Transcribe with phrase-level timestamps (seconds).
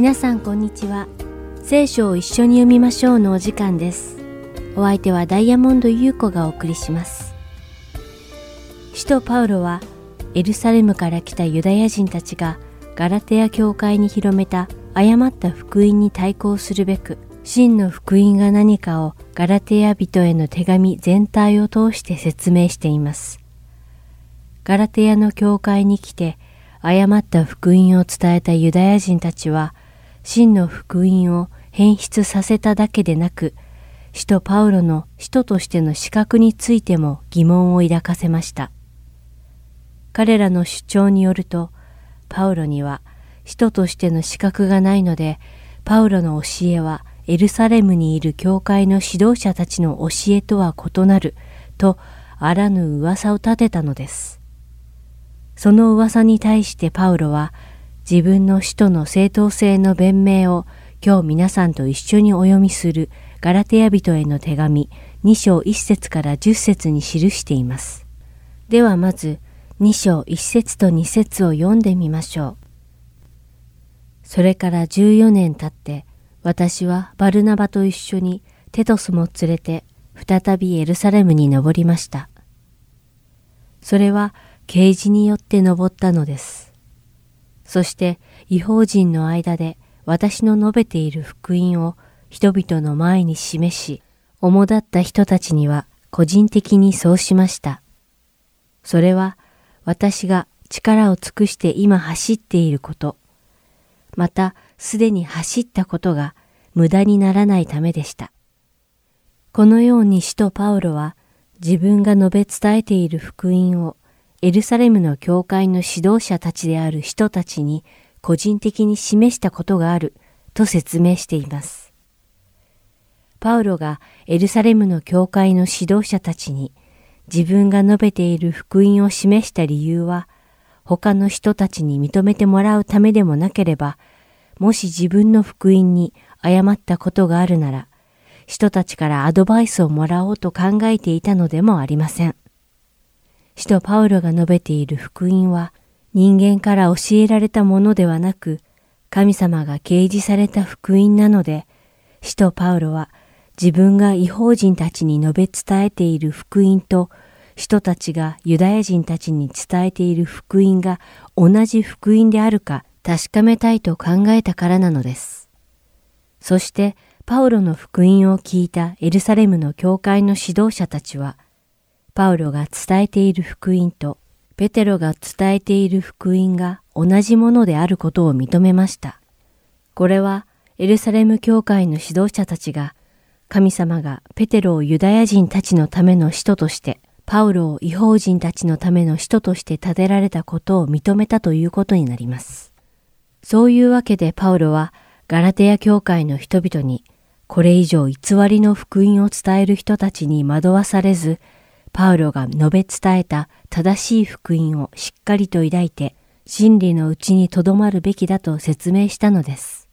[0.00, 1.08] 皆さんこんにちは。
[1.62, 4.16] 聖書を一緒に読みましょうのお時間です。
[4.74, 7.34] お相手はダイヤモンド優子がお送りします。
[8.94, 9.82] 使徒パウロは
[10.32, 12.56] エルサレムから来たユダヤ人たちが
[12.96, 23.38] ガラテヤ教会に広めた誤った福音に対抗するべく真の福音が何かをガラテヤ人への手紙全体を通して説明しています。
[24.64, 26.38] ガラテヤの教会に来て
[26.80, 29.74] 誤った福音を伝えたユダヤ人たちは
[30.22, 33.54] 真の福音を変質させただけでなく、
[34.12, 38.70] 使徒パウロの使徒としての資格についても疑問を抱かせました。
[40.12, 41.70] 彼らの主張によると、
[42.28, 43.00] パウロには
[43.44, 45.38] 使徒としての資格がないので、
[45.84, 51.34] パウロの教えはエルサレムにいる教会の指導者たちの教えとは異なる
[51.78, 51.98] と
[52.38, 54.40] あらぬ噂を立てたのです。
[55.54, 57.52] その噂に対してパウロは
[58.10, 60.66] 自分の使徒の正当性の弁明を
[61.00, 63.08] 今日皆さんと一緒にお読みする
[63.40, 64.90] ガラテヤ人への手紙
[65.22, 68.08] 2章1節から10節に記しています。
[68.68, 69.38] ではまず
[69.80, 72.66] 2章1節と2節を読んでみましょう。
[74.24, 76.04] それから14年経って
[76.42, 79.84] 私はバルナバと一緒にテトスも連れて
[80.26, 82.28] 再びエルサレムに登りました。
[83.80, 84.34] それは
[84.66, 86.69] 啓示によって登ったのです。
[87.70, 91.96] そして違法人の間で私の述べている福音を
[92.28, 94.02] 人々の前に示し、
[94.40, 97.80] 主だった人たちには個人的にそうしました。
[98.82, 99.38] それは
[99.84, 103.16] 私が力を尽くして今走っていること、
[104.16, 106.34] またすでに走ったことが
[106.74, 108.32] 無駄にならないためでした。
[109.52, 111.14] このように使徒パウロは
[111.64, 113.96] 自分が述べ伝えている福音を
[114.42, 117.84] エルサレムの教会の指導者たちである人たちに
[118.22, 120.14] 個人的に示したことがある
[120.54, 121.92] と説明しています。
[123.38, 126.72] パウロがエルサレムの教会の指導者たちに
[127.30, 130.26] 自分が述べている福音を示した理由は
[130.84, 133.98] 他の人たちに認めてもらうためでもなければ
[134.58, 137.88] もし自分の福音に誤ったことがあるなら
[138.46, 142.39] 人たちからアドバイスをもらおうと考えていたのでもありません。
[143.60, 145.74] 使徒パウロが述べている福音は
[146.14, 148.58] 人間から教えられたものではなく
[149.10, 151.66] 神様が掲示された福音なので
[152.22, 153.10] 使徒パウロは
[153.60, 157.10] 自分が違法人たちに述べ伝えている福音と
[157.54, 160.98] 人たちがユダヤ人たちに伝えている福音が
[161.36, 165.50] 同じ福音であるか確かめたいと考えたからなのです。
[166.40, 171.36] そしてパウロの福音を聞いたエルサレムの教会の指導者たちは
[172.14, 174.18] パウロが伝えている福音と
[174.56, 179.20] ペテロが伝えている福音が同じものであることを認めました。
[179.94, 180.46] これは
[180.78, 182.94] エルサレム教会の指導者たちが
[183.48, 192.72] 神様がペテロをユダヤ人たちのための使徒としてパウロを違法人たちのための使徒として立てられたことを認めたということになります。
[193.42, 194.92] そういうわけでパウロは
[195.28, 197.04] ガラテヤ教会の人々に
[197.46, 198.16] これ以上偽
[198.48, 201.40] りの福音を伝える人たちに惑わされず
[201.92, 206.14] パウロが述べ伝えた正しい福音をしっかりと抱いて
[206.46, 209.88] 真理のうちにとどまるべきだと説明したのです。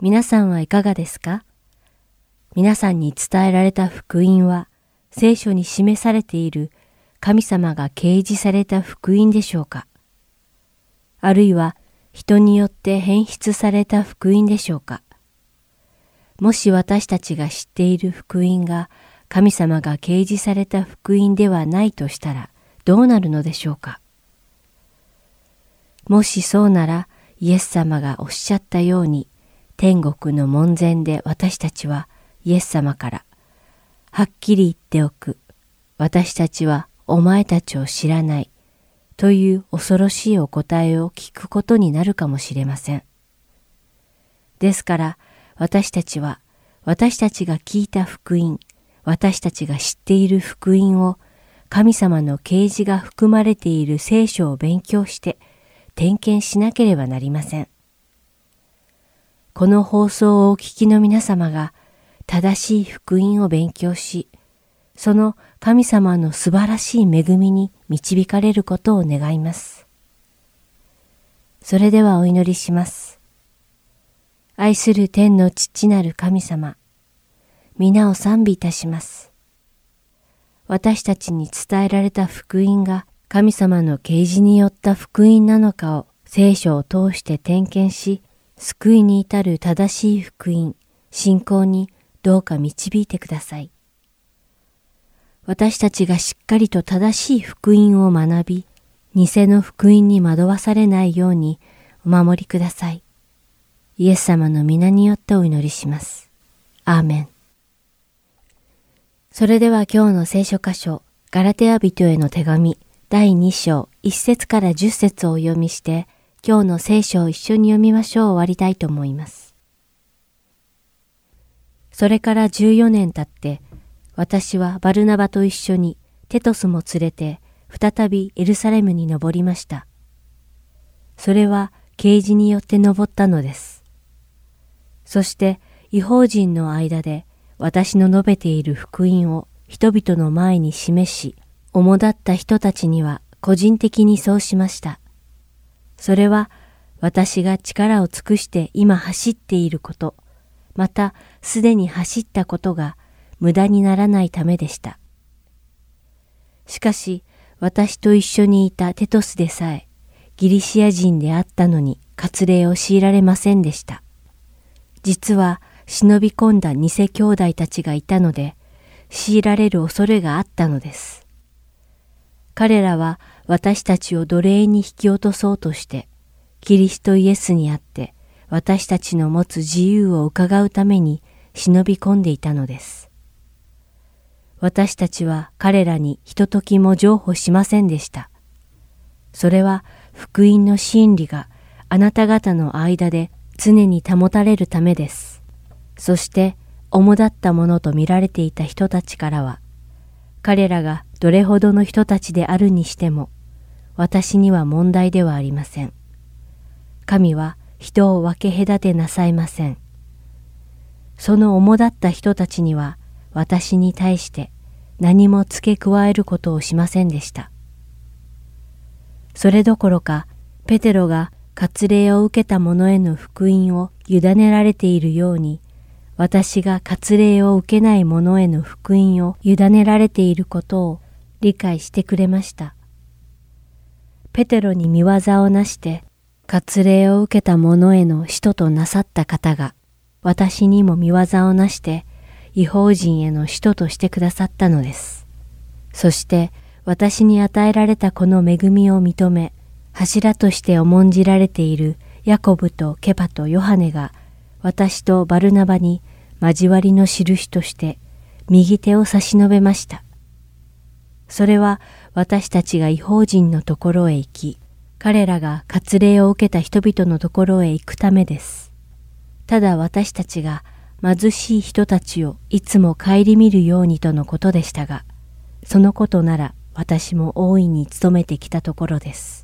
[0.00, 1.44] 皆さんはいかがですか？
[2.54, 4.68] 皆さんに伝えられた福音は
[5.10, 6.70] 聖書に示されている
[7.20, 9.86] 神様が掲示された福音でしょうか？
[11.20, 11.76] あるいは
[12.12, 15.02] 人によって変質された福音でしょうか？
[16.40, 18.90] もし私たちが知っている福音が
[19.34, 22.50] 神様が掲示された福音ではないとしたら
[22.84, 23.98] どうなるのでしょうか？
[26.06, 27.08] もしそうなら
[27.40, 29.26] イエス様がおっしゃったように
[29.76, 32.08] 天国の門前で私たちは
[32.44, 33.24] イエス様から
[34.12, 35.36] はっきり言っておく。
[35.98, 38.52] 私たちはお前たちを知らない。
[39.16, 43.02] という恐ろしいお答えを聞くことになるかもしれません。
[44.60, 45.18] ですから
[45.56, 46.38] 私たちは
[46.84, 48.60] 私たちが聞いた福音、
[49.04, 51.18] 私たちが知っている福音を
[51.68, 55.38] 神様の啓示が含まれている聖書を勉強して
[55.94, 57.68] 点検しなければなりません。
[59.52, 61.72] この放送をお聞きの皆様が
[62.26, 64.28] 正しい福音を勉強し、
[64.96, 69.86] その神様の素晴らしい恵みに導かれることを願います。
[71.62, 73.20] それではお祈りします。
[74.56, 76.76] 愛する天の父なる神様、
[77.76, 79.32] 皆を賛美いたします。
[80.66, 88.22] 私たちに伝えられた福音が神様の啓示によった福音なのかを聖書を通して点検し、
[88.56, 90.76] 救いに至る正しい福音、
[91.10, 91.90] 信仰に
[92.22, 93.70] どうか導いてください。
[95.46, 98.66] 私たちがしっかりと正しい福音を学び、
[99.14, 101.58] 偽の福音に惑わされないように
[102.06, 103.02] お守りください。
[103.98, 106.30] イエス様の皆によってお祈りします。
[106.84, 107.33] アーメン。
[109.36, 111.02] それでは今日の聖書箇所、
[111.32, 112.78] ガラテヤ人への手紙、
[113.08, 116.06] 第2章、1節から10節をお読みして、
[116.46, 119.56] 今日の聖書を一緒に読みましょう終わりたいと思います。
[121.90, 123.60] それから14年経って、
[124.14, 125.98] 私はバルナバと一緒に
[126.28, 127.40] テトスも連れて
[127.70, 129.88] 再びエルサレムに登りました。
[131.16, 133.82] それは啓示によって登ったのです。
[135.04, 135.58] そして
[135.90, 137.26] 違法人の間で
[137.64, 141.34] 私の述べている福音を人々の前に示し、
[141.72, 145.00] 主だった人たちには個人的にそうしました。
[145.96, 146.50] それは
[147.00, 150.14] 私が力を尽くして今走っていること、
[150.74, 152.98] またすでに走ったことが
[153.40, 154.98] 無駄にならないためでした。
[156.66, 157.24] しかし
[157.60, 159.88] 私と一緒にいたテトスでさえ
[160.36, 164.02] ギリシア人であったのに割礼を強いられませんでした。
[165.02, 168.56] 実は忍び込んだ偽兄弟たちがいたので、
[169.10, 171.26] 強いられる恐れがあったのです。
[172.54, 176.08] 彼らは私たちを奴隷に引き落とそうとして、
[176.60, 178.14] キリストイエスにあって
[178.48, 181.22] 私たちの持つ自由を伺うために
[181.52, 183.10] 忍び込んでいたのです。
[184.60, 188.30] 私たちは彼らにひとときも譲歩しませんでした。
[189.32, 191.48] それは福音の真理が
[191.88, 195.33] あなた方の間で常に保たれるためです。
[195.96, 196.56] そして
[196.90, 199.60] 主だったものと見られていた人たちからは、
[200.42, 203.30] 彼らがどれほどの人たちであるにしても、
[203.96, 205.92] 私には問題ではありません。
[207.06, 209.78] 神は人を分け隔てなさいません。
[211.16, 212.98] その主だった人たちには
[213.32, 214.50] 私に対して
[215.00, 217.50] 何も付け加えることをしませんでした。
[219.34, 220.26] それどころか、
[220.66, 225.60] ペテロが割礼を受けた者への福音を委ねられているように、
[226.16, 231.00] 私が割礼を受けない者への福音を委ねられていることを
[231.40, 232.74] 理解してくれました。
[234.32, 236.04] ペテロに見業をなして、
[236.46, 239.74] 割礼を受けた者への使徒となさった方が、
[240.22, 242.06] 私にも見業をなして、
[242.54, 245.26] 違法人への使徒としてくださったのです。
[245.92, 246.52] そして
[246.84, 249.52] 私に与えられたこの恵みを認め、
[249.92, 254.12] 柱として重んじられているヤコブとケパとヨハネが
[254.64, 256.00] 私とバルナバに
[256.40, 257.98] 交わりの印として
[258.48, 260.02] 右手を差し伸べました。
[261.28, 261.82] それは
[262.14, 264.58] 私たちが違法人のところへ行き、
[264.98, 268.72] 彼らが割礼を受けた人々のところへ行くためです。
[269.46, 270.64] ただ私たちが
[271.02, 275.04] 貧しい人たちをいつも顧みるようにとのことでしたが、
[275.62, 279.43] そのことなら私も大いに努めてきたところです。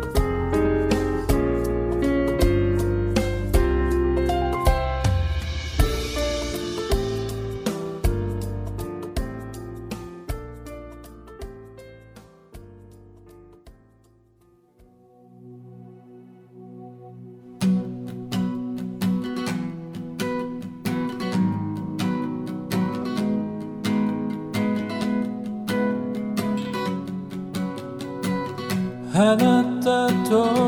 [30.31, 30.60] た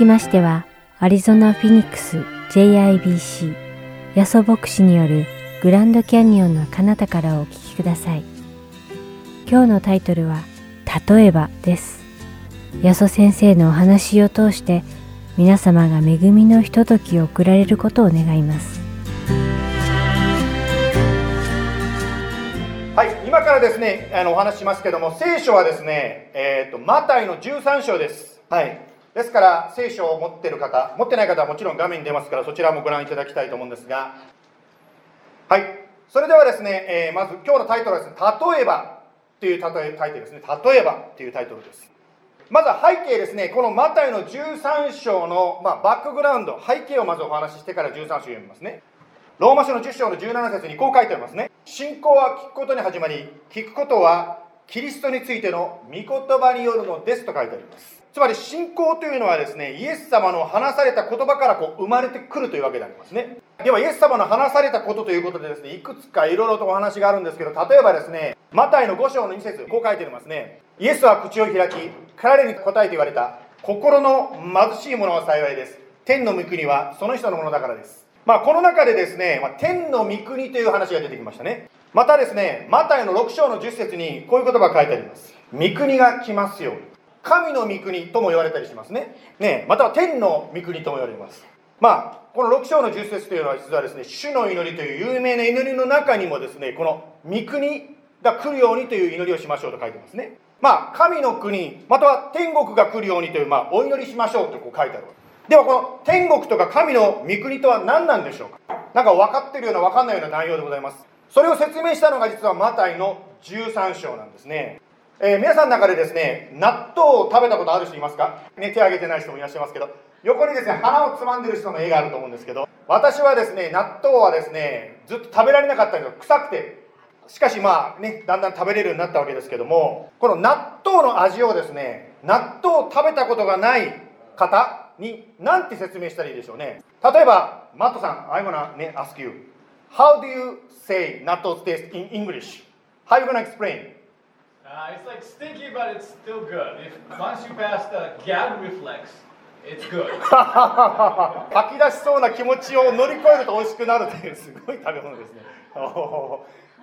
[0.00, 0.64] きましては、
[0.98, 3.54] アリゾナ・フィニックス JIBC
[4.14, 5.26] ヤソ牧師による
[5.62, 8.24] グランドキャニオンの彼方からお聞きください。
[9.46, 10.38] 今日のタイトルは、
[11.06, 12.00] 例えばです。
[12.80, 14.84] ヤソ先生のお話を通して、
[15.36, 18.80] 皆様が恵みのひとときを送られることを願います。
[22.96, 28.40] はい、今からですね、あのお話ししますけども、聖書はですね、えっ、とマタイの13章です。
[28.48, 28.89] はい。
[29.20, 34.14] ですから聖書を持っている方、持ってない方はもちろん画面に出ますからそちらもご覧いただきたいと思うんですが、
[35.48, 35.62] はい。
[36.08, 39.00] それではですね、えーまず今日のタイトルはですね、例えば
[39.40, 40.42] というタイトルですね。
[40.64, 41.90] 例えばというタイトルです。
[42.48, 48.82] まずは背景ですね、このマタイの13章の、まあ、バックグラウンド、背景をまずお話ししてから13章読みますね。
[49.38, 51.50] ローマ書の10章の17節にこう書いてありますね。
[51.64, 56.04] 信仰は聞くことに始まり、聞くことはキリストについての御言
[56.38, 57.99] 葉によるのですと書いてあります。
[58.12, 63.38] つまり信仰というのはですね、イエス様の話された言葉からこう生まれてくるというわけでありますね。
[63.62, 70.60] では、イエス様の話されたことということでですね、いくつかいろいろとお話があるんですけど、例えばですね、マタイの5章の2節こう書いてありますね。
[70.80, 71.74] イエスは口を開き、
[72.16, 73.38] 彼に答えて言われた。
[73.62, 74.32] 心の
[74.70, 75.78] 貧しい者は幸いです。
[76.04, 78.06] 天の御国はその人のものだからです。
[78.26, 81.70] まあ、この中でですね、まあ、天の御国という話が出てきましたね。
[81.92, 85.34] またですね、マタイの6章の10節にこういう言葉が書いてあります。
[85.52, 86.80] 御国が来ますように。
[87.22, 89.16] 神の御国とも言われたりしますね。
[89.38, 91.44] ねまたは天の御国とも言われます。
[91.80, 100.36] まあ、この6章の10節というのは実はですね、主の祈りという有名な祈りの中にもですね、この御国が来るようにという祈りをしましょうと書いてますね。
[100.60, 105.06] まあ、神の国、または天国が来るようにという、まあ、お祈りしましょうとこう書いてある
[105.48, 108.60] では、この天国とか神の御国とは何なんでしょうか？
[108.94, 111.04] なんか分かってるような分かんないような内容でございます。
[111.30, 114.80] それを説明したのが実はマタイの13章なんですね。
[115.22, 118.40] えー、皆さんの中でですね、納豆を食べたことある人いますか？
[118.56, 119.90] ね、手挙げてない人もいらっしゃいますけど、
[120.22, 126.16] 横にですね、鼻をつまんでる人の絵があると思うんですけど、私はですね、納豆はですね、ずっと食べられなかったんですよ。
[126.20, 126.88] 臭くて。
[127.28, 134.00] しかしまあね、だんだん食べれるようになったわけですけども、この納豆の味をですね、納豆を食べたことがない
[134.36, 136.82] 方に何て説明したらいいでしょうね？
[137.04, 139.52] 例えば、マットさん、I'm gonna、ね、ask you,
[139.92, 142.64] how do you say 納豆 taste in English?
[143.06, 143.99] How are you gonna explain?
[144.70, 146.78] Uh, it's like stinky, but it's still good.
[146.86, 149.10] If once you pass the gag reflex,
[149.66, 150.06] it's good.
[151.50, 155.42] 吐き出しそうな気持ちを乗り越えると美味しくなるというすごい食べ物ですね。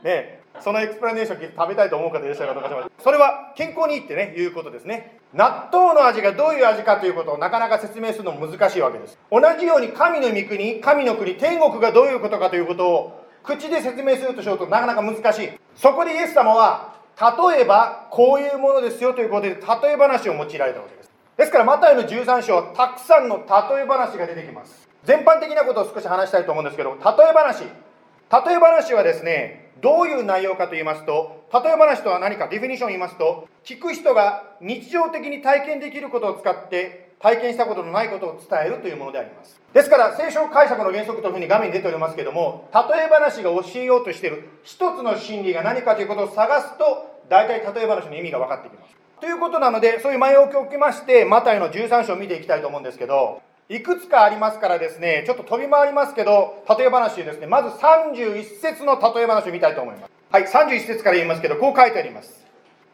[0.04, 21.12] ね、そのエクスプラネーション食べたいと思う方いらっしゃるかどうかしらそれは健康にいいってねいうことですね納豆の味がどういう味かということをなかなか説明するのも難しいわけです同じように神の御国神の国天国がどういうことかということを口で説明するとしようとなかなか難しいそこでイエス様は例えばこういうものですよということで例え話を用いられたわけです。
[21.38, 24.88] ですからマタイの13章はたくさんの例え話が出てきます。
[25.04, 27.64] 全般的なことを少し話したいと思うんですけど例え話。
[27.64, 60.12] 例え話はですねどういう内容かと言いますと例え話とは何かディフィニションを言いますと聞く人が日常的に体験できることを使って体験したことのないことを伝えるというものでありますですから聖書解釈の原則というふうに画面に出ておりますけども例え話が教えようとしている一つの真理が何かということを探すと大体例え話の意味が分かってきますということなのでそういう前置きを置きましてマタイの13章を見ていきたいと思うんですけどいくつかありますからですね、ちょっと飛び回りますけど、例え話ですね、まず31節の例え話を見たいと思います。
[60.32, 62.46] はい、31節から言いますけど、こう書いてあります。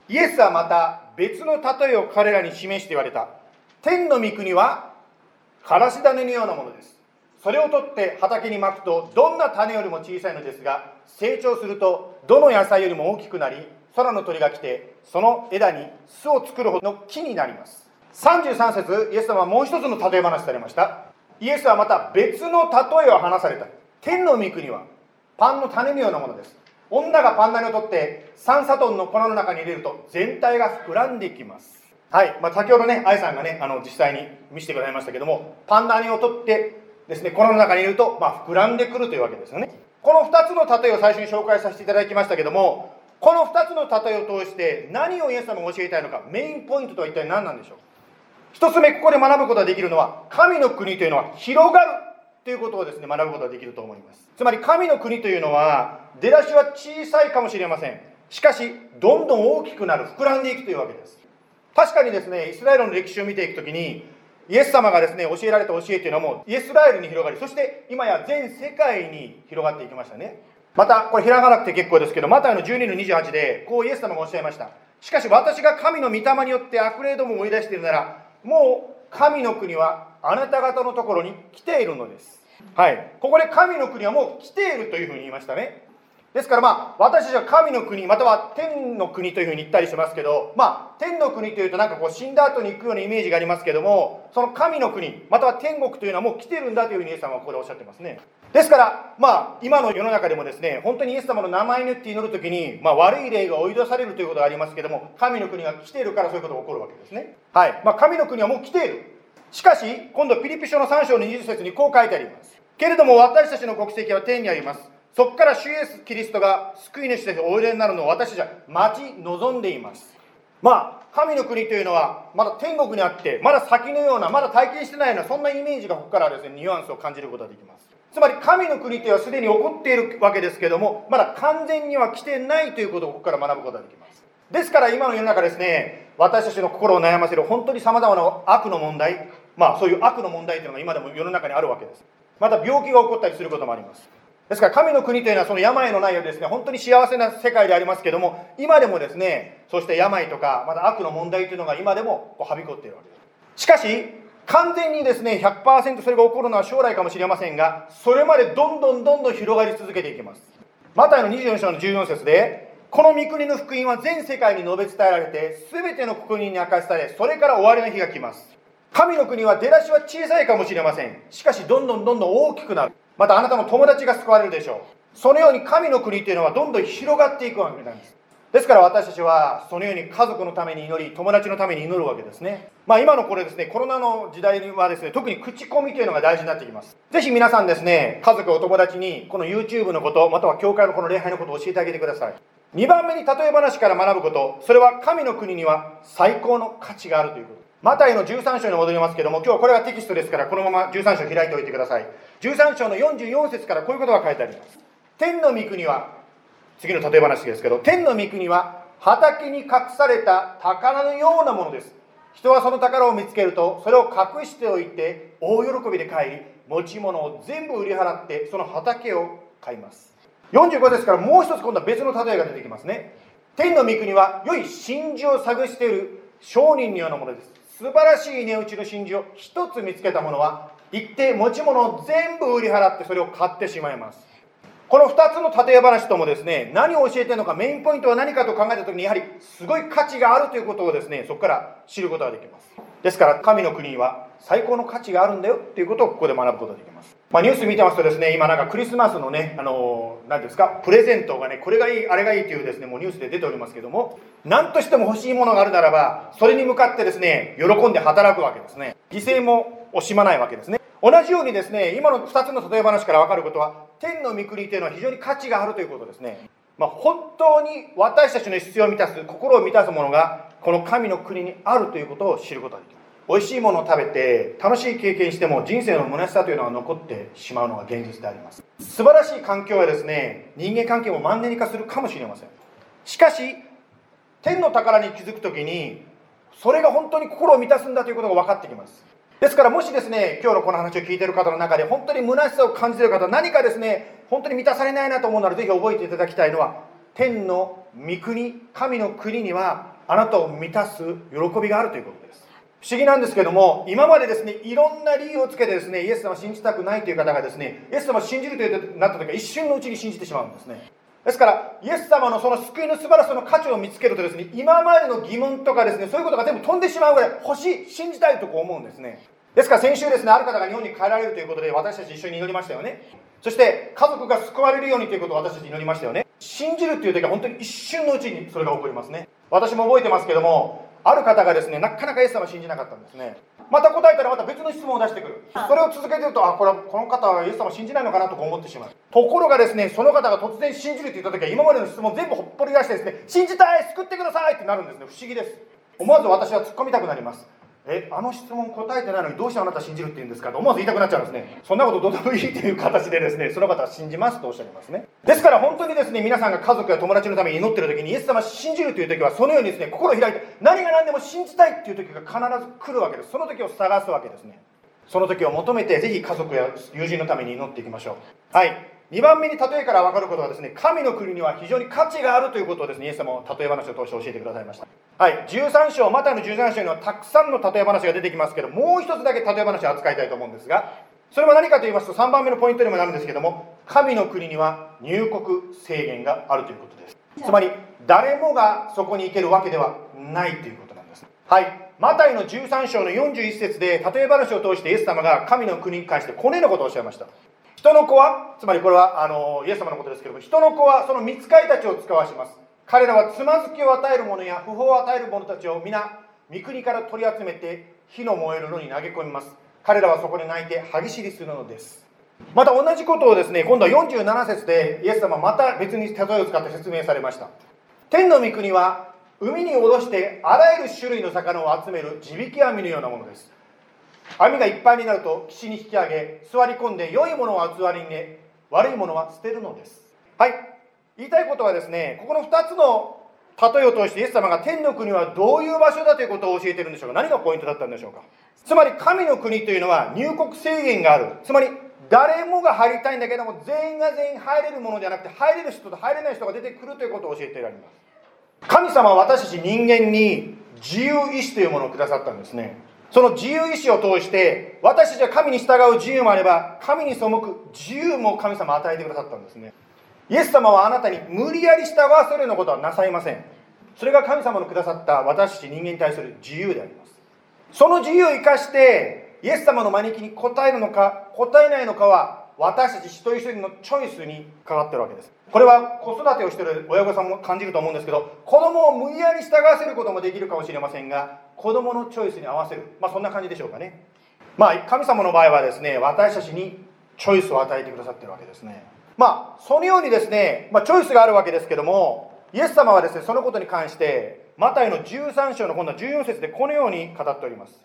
[0.10, 3.43] イエスはまた別の例えを彼らに示して言われた。
[3.84, 4.94] 天の御国は、
[5.64, 6.98] からし種のようなものです。
[7.44, 17.84] それを取って畑にまくと、どんな種よりも小さいのですが、成長すると、どの野菜よりも大きくなり、空の鳥が来て、その枝に巣を作るほどの木になります。
[18.14, 21.06] 33節イエス様はもう一つの例え話されました
[21.40, 23.68] イエスはまた別の例えを話された
[24.02, 24.86] 天の御国は
[25.38, 26.56] パンの種のようなものです
[26.92, 31.83] 女がパン種を取って3サトンの粉の中に入れると全体が膨らんできます
[32.14, 34.20] はい、まあ、先ほどね愛さんがねあの実際に
[34.52, 39.80] 見せてくださいましたけどもパン種を取ってですね粉の中に入れると、まあ、膨らんでくるというわけですよね。
[40.04, 47.78] この2つの例えを最初に紹介させていただきましたけどもこの2つの例えを通して何をイエス様が教えたいのかメインポイントとは一体何なんでしょう？
[48.52, 51.88] 一つ目ここで学ぶことができるのは神の国というのは広がる
[52.46, 54.30] ということをですね学ぶことができると思います。
[54.38, 58.00] つまり神の国というのは出だしは小さいかもしれません。
[58.30, 61.23] しかしどんどん大きくなる膨らんでいくというわけです。
[61.76, 64.06] 確かにですねイスラエルの歴史を見ていくときに
[64.50, 70.42] イエス様がですね教えられた教えというのもイエスラエルに広がりそして今や全世界に広がっていきましたね
[70.76, 82.42] またこれ開かなくて結構ですけどマタイの12の28でこうイエス様がおっしゃいましたしかし私が神の御霊によって悪霊どもを追い出しているならもう神の国はあなた方のところに来ているのです。
[82.76, 83.12] はい。
[83.20, 85.88] ここで神の国はもう来ているというふうに言いましたね。
[86.34, 98.20] ですからまあ、私たちは神の国、または天の国というふうに言ったりしますけど、まあ、天の国というとなんかこう死んだ後に行くようなイメージがありますけども、その神の国、または天国というのはもう来てるんだというふうにイエス様はここでおっしゃってますね。
[98.52, 107.38] ですから、まあ、今の世の中でもですね、本当にイエス様の名前によって祈るときに、まあ、悪い霊が追い出されるということがありますけども、神の国が来ているからそういうことが起こるわけですね。
[107.54, 107.82] はい。
[107.86, 109.04] まあ、神の国はもう来ている。
[109.52, 112.58] しかし、今度ピリピ書の3章の20節にこう書いてあります。
[112.76, 114.94] けれども私たちの国籍は天にあります。
[115.16, 120.18] そこから主イエス・キリストが救い主としておいでになるのを私たちは待ち望んでいます。
[120.62, 127.94] まあ、神の国というのはまだ天国にあって、まだ先のような、まだ体験してないような、そんなイメージがここからですね、ニュアンスを感じることができます。
[128.14, 142.04] つまり神の国というのはすでに起こっているわけですけどもまだ完全には来てないということをここから学ぶことができますですから今の世の中ですね私たちの心を悩ませる本当にさまざまな悪の問題まあそういう悪の問題というのが今でも世の中にあるわけです
[142.40, 144.08] また病気が起こったりすることもあります
[144.54, 153.16] ですから神の国というのはその病のないようですね本当に幸せな世界でありますけども今でもですねそして病とかまた悪の問題というのが今でもこうはびこっているわけで
[153.56, 153.64] す。
[153.64, 153.88] しかし
[154.46, 160.42] 完全にですね100%それが起こるのは将来かもしれませんがそれまでどんどんどんどん広がり続けていきます。
[160.94, 168.56] マタイの24章の14節でこの御国の福音は全世界に述べ伝えられて全ての国民に明かされそれから終わりの日が来ます。
[168.92, 171.18] 神の国は出だしは小さいかもしれません。
[171.32, 172.94] しかしどんどんどんどん大きくなる。
[173.18, 175.18] またあなたの友達が救われるでしょう。
[175.18, 178.16] そのように神の国というのはどんどん広がっていくわけなんです。
[178.52, 182.70] ですから私たちはそのように家族のために祈り友達のために祈るわけですね。
[182.86, 186.96] まあ今のこれですねコロナの時代はですね特に口コミというのが大事になってきます。
[187.12, 192.36] ぜひ皆さんですね家族お友達にこの YouTube のことまたは教会のこの礼拝のことを教えてあげてください。
[192.76, 194.60] 2番目に例え話から学ぶこと。
[194.66, 197.63] それは神の国には最高の価値があるということ。
[197.84, 202.08] マタイの13章に戻りますけども今日これがテキストですからこのまま13章開いておいてください。
[202.40, 204.80] 13章の44節からこういうことが書いてあります。
[205.18, 206.08] 天の御国は
[206.80, 209.68] 次の例え話ですけど天の御国は畑に隠
[209.98, 211.94] された宝のようなものです。
[212.36, 220.16] 人はその宝を見つけるとそれを隠しておいて大喜びで帰り持ち物を全部売り払ってその畑を買います。
[220.54, 223.18] 45ですからもう一つ今度は別の例えが出てきますね。
[223.58, 227.63] 天の御国は良い真珠を探している商人のようなものです。
[227.84, 234.20] 素晴らしい値打ちの真珠を一つ見つけた者は一定持ち物を全部売り払ってそれを買ってしまいます。
[234.88, 242.72] この2つの例え話ともですね何を教えてるのかメインポイントは何かと考えた時にやはりすごい価値があるということをですねそこから知ることができます。
[243.04, 247.18] ですから神の国には最高の価値があるんだよっていうことをここで学ぶことができます。
[247.34, 258.96] まあ、ニュース見てますとですね今なんかクリスマスのねあの何ですかプレゼントがねこれがいいあれがいいというですねもうニュースで出ておりますけども何としても欲しいものがあるならばそれに向かってですね喜んで働くわけですね。
[259.10, 260.80] 犠牲も惜しまないわけですね。
[261.02, 266.48] 同じようにですね今の2つの例え話から分かることは天の御国というのは非常に価値があるということですね。
[266.78, 278.64] まあ、本当に私たちの必要を満たす心を満たすものがこの神の国にあるということを知ることができます美味しいものを食べて楽しい経験しても人生の虚しさというのは残ってしまうのが現実であります。
[278.80, 282.50] 素晴らしい環境はですね人間関係もマンネリ化するかもしれません。
[283.06, 283.56] しかし
[284.42, 286.04] 天の宝に気づく時に
[286.62, 289.06] それが本当に心を満たすんだということが分かってきます。
[289.40, 296.84] ですからもしですね今日のこの話を聞いている方の中で本当に虚しさを感じている方何かですね本当に満たされないなと思うならぜひ覚えていただきたいのは
[297.14, 302.43] 天の御国神の国にはあなたを満たす喜びがあるということです。
[302.84, 310.92] 不思議なんですけども今までですねいろんな理由をつけてですねイエス様を信じたくないという方がですねイエス様を信じるというなった時は一瞬のうちに信じてしまうんですね。
[311.24, 319.26] ですからイエス様のその救いの素晴らしさの価値を見つけるとですね今までの疑問とかですねそういうことが全部飛んでしまうぐらい欲しい信じたいとこう思うんですね。
[319.56, 323.02] ですから先週ですねある方が日本に帰られるということで私たち一緒に祈りましたよね。
[323.42, 326.28] そして家族が救われるようにということを私たち祈りましたよね。
[326.40, 329.30] 信じるという時は本当に一瞬のうちにそれが起こりますね。
[329.50, 333.38] 私も覚えてますけどもある方がですねなかなかイエス様を信じなかったんですね。
[333.72, 335.44] また答えたらまた別の質問を出してくる。
[335.54, 338.90] それを続けてるとあこれはこの方はイエス様を信じないのかなとか思ってしまう。
[339.12, 345.06] ところがですねその方が突然信じるって言った時は今までの質問全部ほっぽり出してですね信じたい救ってくださいってなるんですね。
[345.08, 345.58] 不思議です。
[346.00, 347.48] 思わず私は突っ込みたくなります
[347.86, 350.52] えあの質問答えてないのにどうしてあなた信じるって言うんですか？
[350.52, 351.62] と思わず言いたくなっちゃうんですね。
[351.64, 355.08] そんなことどうでもいいという形でですねその方は信じますとおっしゃいますね。
[355.26, 363.32] ですから本当にですね皆さんが家族や友達のために祈ってる時にイエス様信じるという時はそのようにですね心を開いて何が何でも信じたいっていう時が必ず来るわけです。
[363.32, 364.60] その時を探すわけですね。
[365.10, 368.14] その時を求めてぜひ家族や友人のために祈っていきましょ
[368.54, 368.56] う。
[368.56, 368.93] はい。
[369.14, 374.88] 2番目に例えから分かることはですね神の国には非常に価値があるということをですねイエス様は例え話を通して教えてくださいました。
[375.20, 375.46] はい。
[375.48, 380.94] 13章マタイの13章にはたくさんの例え話が出てきますけどもう一つだけ例え話を扱いたいと思うんですが
[381.30, 387.18] それは何かと言いますと3番目のポイントにもなるんですけども神の国には入国制限があるということです。
[387.44, 387.70] つまり
[388.08, 391.26] 誰もがそこに行けるわけではないということなんです。
[391.46, 391.84] はい。
[392.00, 397.28] マタイの13章の41節で例え話を通してイエス様が神の国に関してこのようなことをおっしゃいました
[397.84, 402.54] 人の子はつまりこれはあのイエス様のことですけども人の子はその見つかりたちを使わします。
[402.86, 406.18] 彼らはつまずきを与える者や不法を与える者たちを皆
[406.50, 409.54] 三国から取り集めて火の燃えるのに投げ込みます。
[409.84, 412.08] 彼らはそこで泣いて歯ぎしりするのです。
[412.56, 417.50] また同じことをですね今度は47節でイエス様また別に例えを使って説明されました。
[418.10, 423.52] 天の御国は海に戻してあらゆる種類の魚を集める地引き網のようなものです。
[424.44, 430.02] 網がいっぱいになると岸に引き上げ座り込んで良いものは器に入れ悪いものは捨てるのです。
[430.38, 430.54] はい。
[431.18, 433.22] 言いたいことはですねここの2つの
[433.62, 437.22] 例えを通してイエス様が天の国はどういう場所だということを教えてるんでしょうか。
[437.22, 438.22] 何がポイントだったんでしょうか。
[438.66, 441.28] つまり神の国というのは入国制限がある。
[441.44, 441.68] つまり
[442.10, 448.68] 誰もが入りたいんだけども全員が全員入れるものじゃなくて入れる人と入れない人が出てくるということを教えておられます。
[448.68, 452.78] 神様は私たち人間に自由意志というものをくださったんですね。
[453.14, 459.72] その自由意志を通して私たちは神に従う自由もあれば神に背く自由も神様与えてくださったんですね。
[460.30, 463.46] イエス様はあなたに無理やり従わせるようなことはなさいません。
[463.98, 467.22] それが神様のくださった私たち人間に対する自由であります。
[467.72, 475.32] その自由を生かしてイエス様の招きに応えるのか応えないのかは私たち一人一人のチョイスにかかってるわけです。
[475.52, 482.84] これは子育てをしてる親御さんも感じると思うんですけど子供を無理やり従わせることもできるかもしれませんが子供のチョイスに合わせる。
[483.00, 484.06] まあそんな感じでしょうかね。
[484.58, 486.78] まあ神様の場合はですね私たちに
[487.18, 488.84] チョイスを与えてくださってるわけですね。
[489.18, 497.80] まあそのようにですね、まあ、チョイスがあるわけですけどもイエス様はですねそのことに関してマタイの13章の今度は14節でこのように語っております。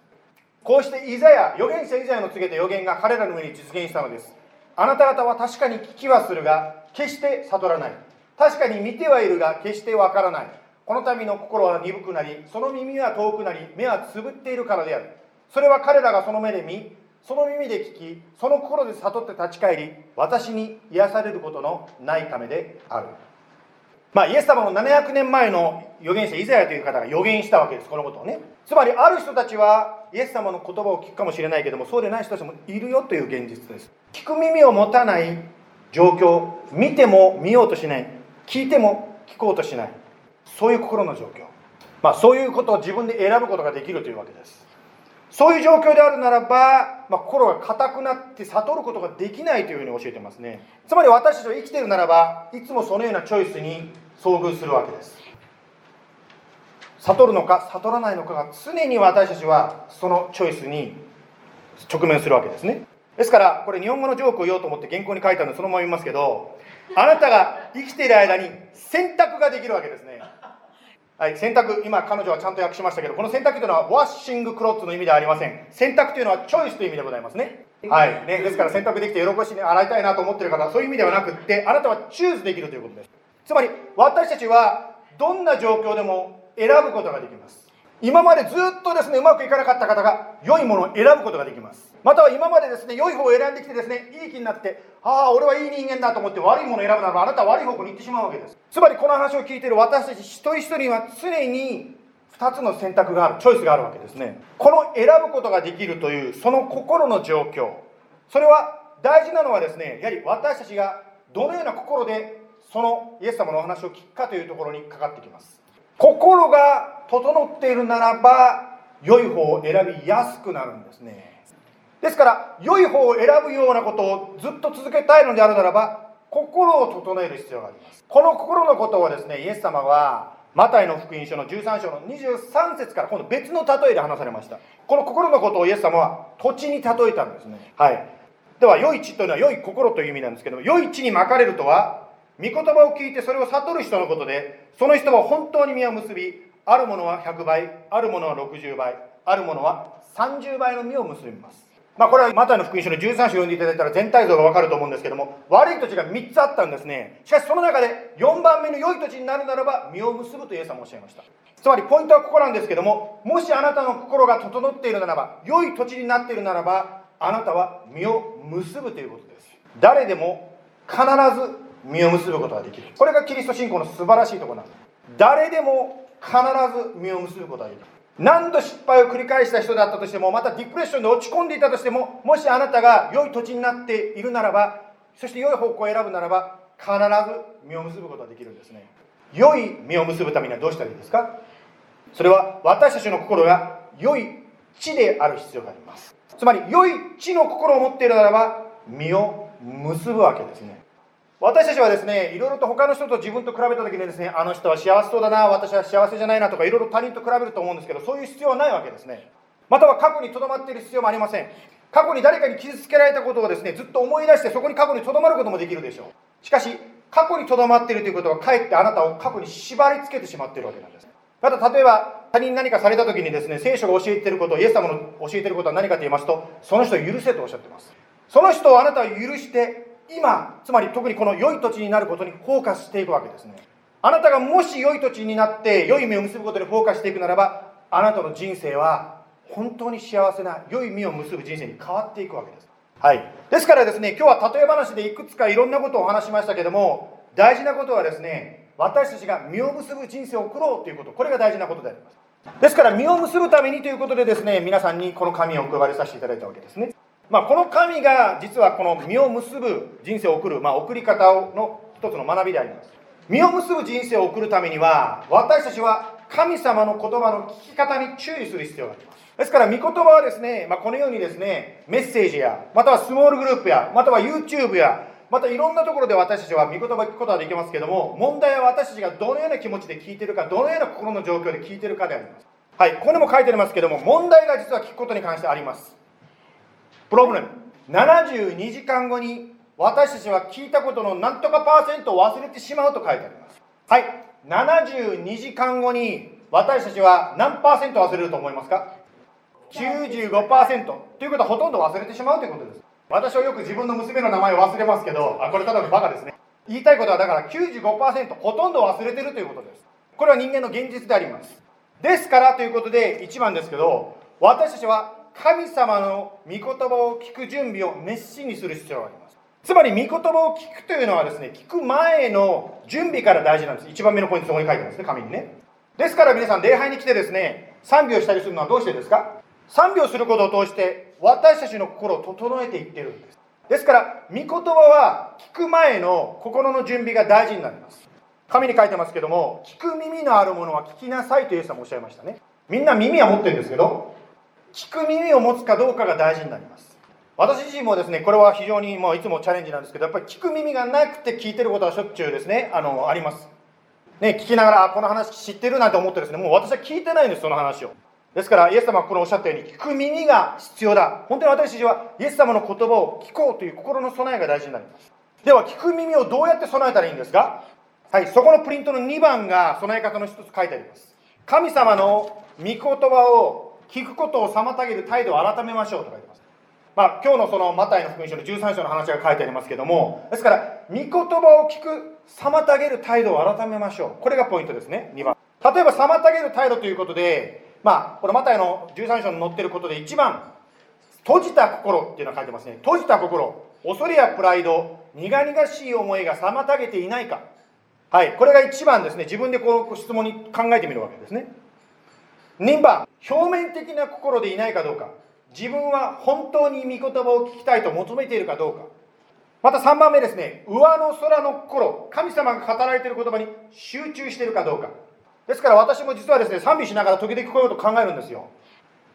[0.65, 4.35] こうしてイザヤ預言者イザヤの告げた預言が彼らの上に実現したのです。
[4.77, 7.93] あなた方は確かに聞きはするが決して悟らない。
[8.37, 10.47] 確かに見てはいるが決してわからない。
[10.89, 15.11] この民の心は鈍くなりその耳は遠くなり目はつぶっているからである。
[15.53, 23.09] それは彼らがその目で見その耳で聞きその心で悟って立ち返り私に癒されることのないためである。
[24.15, 28.41] まあ、イエス様の700年前の預言者イザヤという方が予言したわけですこのことをね。
[28.65, 33.91] つまりある人たちはイエス様の言葉を聞くかもしれないけどもそうでない人たちもいるよという現実です。
[34.15, 35.37] 聞く耳を持たない
[35.93, 38.09] 状況見ても見ようとしない。
[38.47, 40.08] 聞いても聞こうとしない。
[40.57, 41.47] そういう心の状況。
[42.03, 44.67] まあそういうことを自分で選ぶことができるというわけです。
[45.31, 50.67] そういう状況であるならば、まあ、心が硬くなって悟ることができないというふうに教えてますね。
[50.87, 53.91] つまり私たちは生きているならばいつもそのようなチョイスに
[54.23, 55.19] 遭遇するわけです。
[57.01, 60.95] 悟るのか悟らないのかが常に私たちはそのチョイスに
[61.93, 62.87] 直面するわけですね。
[63.17, 66.59] ですからこれ日本語のジョークを言おうと思って原稿に書いたのでそのまま言いますけど
[66.97, 70.21] あなたが生きている間に選択ができるわけですね。
[71.19, 75.67] はい、洗濯、今彼女はちゃんと訳しましたけど、この洗濯というのはワッシングクロッツの意味ではありません。
[75.73, 77.67] 洗濯というのはチョイスという意味でございますね。
[77.89, 78.25] はい。
[78.25, 83.11] ね、ですから洗濯できて喜しに洗いたいなと思ってる方はそういう意味ではなくって、あなたはチューズできるということです。
[83.47, 87.68] つまり、私たちはどんな状況でも選ぶことができます。
[88.01, 91.95] 今までずっとですね、うまくいかなかった方が良いものを選ぶことができます。
[92.05, 98.57] または今までですね、良い方を選んできてですね、いい気になって、ああ、俺はいい人間だと思って悪いものを選ぶなら、あなたは悪い方向に行ってしまうわけです。
[98.71, 101.97] つまりこの話を聞いている私たち一人一人には常に
[102.39, 104.41] 2つの選択がある、チョイスがあるわけですね。
[104.59, 107.73] この選ぶことができるという、その心の状況。
[108.29, 112.41] それは大事なのはですね、やはり私たちがどのような心で
[112.73, 115.58] そのイエス様のお話を聞くかというところにかかってきます。
[115.99, 121.43] 心が整っているならば良い方を選びやすくなるんですね。
[122.01, 128.05] ですから良い方を選ぶようなことをずっと続けたいのであるならば心を整える必要があります。
[128.09, 134.59] この心のことをですねイエス様はマタイの福音書の13章の23節から今度別の例えで話されました。
[134.87, 137.73] この心のことをイエス様は土地に例えたんですね。
[137.77, 138.09] はい。
[138.61, 142.08] では良い地というのは良い心という意味なんですけども良い地にまかれるとは
[142.39, 151.69] 御言葉を聞いてそれを悟る人のことでその人は本当に実を結びあるものは100倍あるものは60倍あるものは30倍の実を結びます。
[151.97, 157.23] まあこれはマタイの福音書の13章を読んでいただいたら全体像がわかると思うんですけども悪い土地が3つあったんですね。
[157.25, 161.25] しかしその中で4番目の良い土地になるならば実を結ぶとイエス様おっしゃいました。
[161.61, 169.49] つまりポイントはここなんですけどももしあなたの心が整っているならば良い土地になっているならばあなたは実を結ぶということです。
[169.81, 170.57] 誰でも
[170.89, 172.89] 必ず実を結ぶことができる。
[172.97, 174.77] これがキリスト信仰の素晴らしいところなんです
[175.17, 177.87] 誰でも必ず実を結ぶことができる。
[178.19, 184.83] 何度失敗を繰り返した人だったとしてもまたディプレッションで落ち込んでいたとしてももしあなたが良い土地になっているならば
[185.15, 186.99] そして良い方向を選ぶならば必ず
[187.69, 188.89] 実を結ぶことができるんですね。
[189.33, 191.39] 良い実を結ぶためにはどうしたらいいですか？
[192.13, 194.43] それは私たちの心が良い
[194.81, 196.17] 地である必要があります。
[196.37, 200.83] つまり良い地の心を持っているならば実を結ぶわけですね。
[201.41, 209.31] 私たちはですねいろいろと他の人と自分と比べた時にですねあの人は幸せそうだな私は幸せじゃないなとかいろいろ他人と比べると思うんですけどそういう必要はないわけですね。
[209.71, 211.49] または過去にとどまっている必要もありません。
[211.93, 216.11] 過去に誰かに傷つけられたことをですねずっと思い出してそこに過去にとどまることもできるでしょ
[216.43, 216.45] う。
[216.45, 216.77] しかし
[217.11, 221.07] 過去にとどまっているということはかえってあなたを過去に縛りつけてしまっているわけなんです。
[221.41, 227.93] また例えば他人に何かされた時にですね聖書が教えていることイエス様の教えていることは何かと言いますとその人を許せとおっしゃってます。
[228.29, 233.57] その人をあなたは許して今つまり特にこの良い土地になることにフォーカスしていくわけですね。
[234.01, 242.69] あなたがもし良い土地になって良い実を結ぶことにフォーカスしていくならばあなたの人生は本当に幸せな良い実を結ぶ人生に変わっていくわけです。
[243.01, 243.33] はい。
[243.51, 251.13] ですからですね今日は例え話でいくつかいろんなことをお話しましたけども大事なことはですね私たちが実を結ぶ人生を送ろうということ。
[251.13, 252.19] これが大事なことであります。
[252.61, 256.95] ですから実を結ぶためにということでですね皆さんにこの紙をお配りさせていただいたわけですね
[257.31, 262.91] まあ、この紙が実はこの実を結ぶ人生を送る、まあ、送り方の一つの学びであります
[263.29, 282.47] 実を結ぶ人生を送るためには私たちは神様の言葉の聞き方に注意する必要がありますですから、御言葉はですね、まあ、このようにですね、メッセージや、またはスモールグループや、または YouTube や、またいろんなところで私たちは御言葉を聞くことができますけども、問題は私たちがどのような気持ちで聞いてるか、どのような心の状況で聞いてるかであります。
[282.77, 285.98] はい、ここにも書いてありますけども、問題が実は聞くことに関してあります。
[287.11, 287.49] プロブレム。
[287.89, 293.63] 72時間後に私たちは聞いたことのなんとかパーセントを忘れてしまうと書いてあります。
[293.89, 294.05] はい、
[294.47, 298.95] 72時間後に私たちは何パーセント忘れると思いますか
[299.73, 302.81] ？95%ということはほとんど忘れてしまうということです。
[303.09, 306.35] 私はよく自分の娘の名前を忘れますけどあこれただのバカですね。
[306.69, 309.87] 言いたいことはだから95%ほとんど忘れてるということです。
[310.17, 311.63] これは人間の現実であります。
[312.03, 319.39] ですからということで1番ですけど私たちは神様の御言葉を聞く準備を熱心にする必要があります。
[319.63, 323.89] つまり御言葉を聞くというのはですね聞く前の準備から大事なんです。
[323.89, 325.55] 1番目のポイントそこに書いてますね紙にね。
[325.97, 329.41] ですから皆さん礼拝に来てですね賛美をしたりするのはどうしてですか？
[329.69, 333.39] 賛美をすることを通して私たちの心を整えていってるんです。
[333.69, 338.09] ですから御言葉は聞く前の心の準備が大事になります。
[338.49, 342.41] 紙に書いてますけども聞く耳のあるものは聞きなさいとイエス様おっしゃいましたね。
[342.69, 344.18] みんな耳は持ってるんですけど
[344.73, 346.97] 聞く耳を持つかどうかが大事になります。
[347.37, 353.49] 私自身もですねこれは非常にもういつもチャレンジなんですけどやっぱり聞く耳がなくて聞いてることはしょっちゅうですねあのあります。
[354.21, 357.93] ね聞きながらこの話知ってるなんて思ってですねもう私は聞いてないんですその話を。
[358.35, 361.25] ですからイエス様はここおっしゃったように聞く耳が必要だ。
[361.29, 365.13] 本当に私たちはイエス様の言葉を聞こうという心の備えが大事になります。
[365.45, 367.65] では聞く耳をどうやって備えたらいいんですか？
[368.11, 371.15] はいそこのプリントの2番が備え方の一つ書いてあります。
[371.47, 376.39] 神様の御言葉を聞くことを妨げる態度を改めましょうと書いてます
[376.97, 390.53] まあ、今日のそのマタイの福音書の13章の話が書いてありますけどもですから御言葉を聞く妨げる態度を改めましょうこれがポイントですね2番例えば妨げる態度ということでまあ、このマタイの13章に載ってることで一番、
[391.25, 392.79] 閉じた心っていうのが書いてますね。
[392.83, 397.43] 閉じた心、恐れやプライド、苦々しい思いが妨げていないか。
[398.11, 399.25] はい、これが一番ですね。
[399.25, 401.53] 自分でこの質問に考えてみるわけですね。
[402.59, 405.09] 2番、表面的な心でいないかどうか。
[405.57, 408.85] 自分は本当に御言葉を聞きたいと求めているかどうか。
[409.63, 410.65] また3番目ですね。
[410.67, 414.91] 上の空の心、神様が語られている言葉に集中しているかどうか。
[415.47, 418.47] ですから私も実はですね、賛美しながら時々こういうこと考えるんですよ。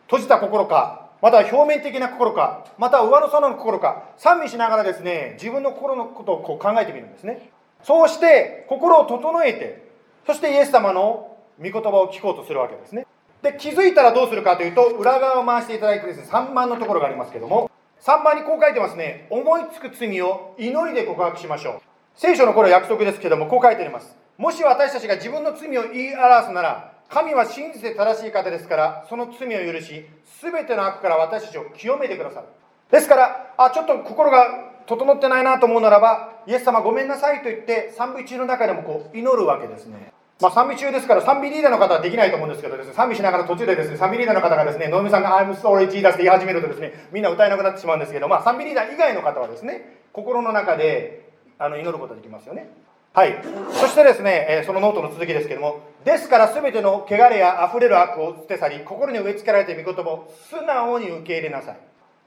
[0.08, 7.50] 閉じた心か、または表面的な心か、または上の空の心か、賛美しながらですね、自分の心のことをこう考えてみるんですね。
[7.84, 9.84] そうして心を整えて、
[10.26, 13.06] そしてイエス様の御言葉を聞こうとするわけですね。
[13.44, 21.82] で、気づいたらどうするかというと、裏側を回していただいてですね、3番のところがありますけども、3番にこう書いてますね、思いつく罪を祈りで告白しましょう。
[22.16, 24.16] 聖書のこれは約束ですけども、こう書いてあります。
[24.38, 30.06] もし私たちが自分の罪を言い表すなら、神は真実で正しい方ですから、その罪を許し、
[30.40, 32.48] すべての悪から私たちを清めてくださる。
[32.92, 40.14] ですから、あ、ちょっと心が整ってないなと思うならば、イエス様ごめんなさいと言って、賛美中の中でもこう祈るわけですね。
[40.44, 52.70] まあ、賛美中ですから、賛美リーダーの方はできないと思うんですけどですね、賛美しながら途中でですね、賛美リーダーの方がですね、能見さんが I'm sorry Jesus って言い始めるとですね、みんな歌えなくなってしまうんですけど、まあ、賛美リーダー以外の方はですね、心の中であの祈ることができますよね。
[53.14, 53.42] はい。
[53.72, 61.78] そしてですね、えそのノートの続きですけども、ですから全ての汚れや溢れる悪を捨て去り、心に植え付けられている御言葉を素直に受け入れなさい。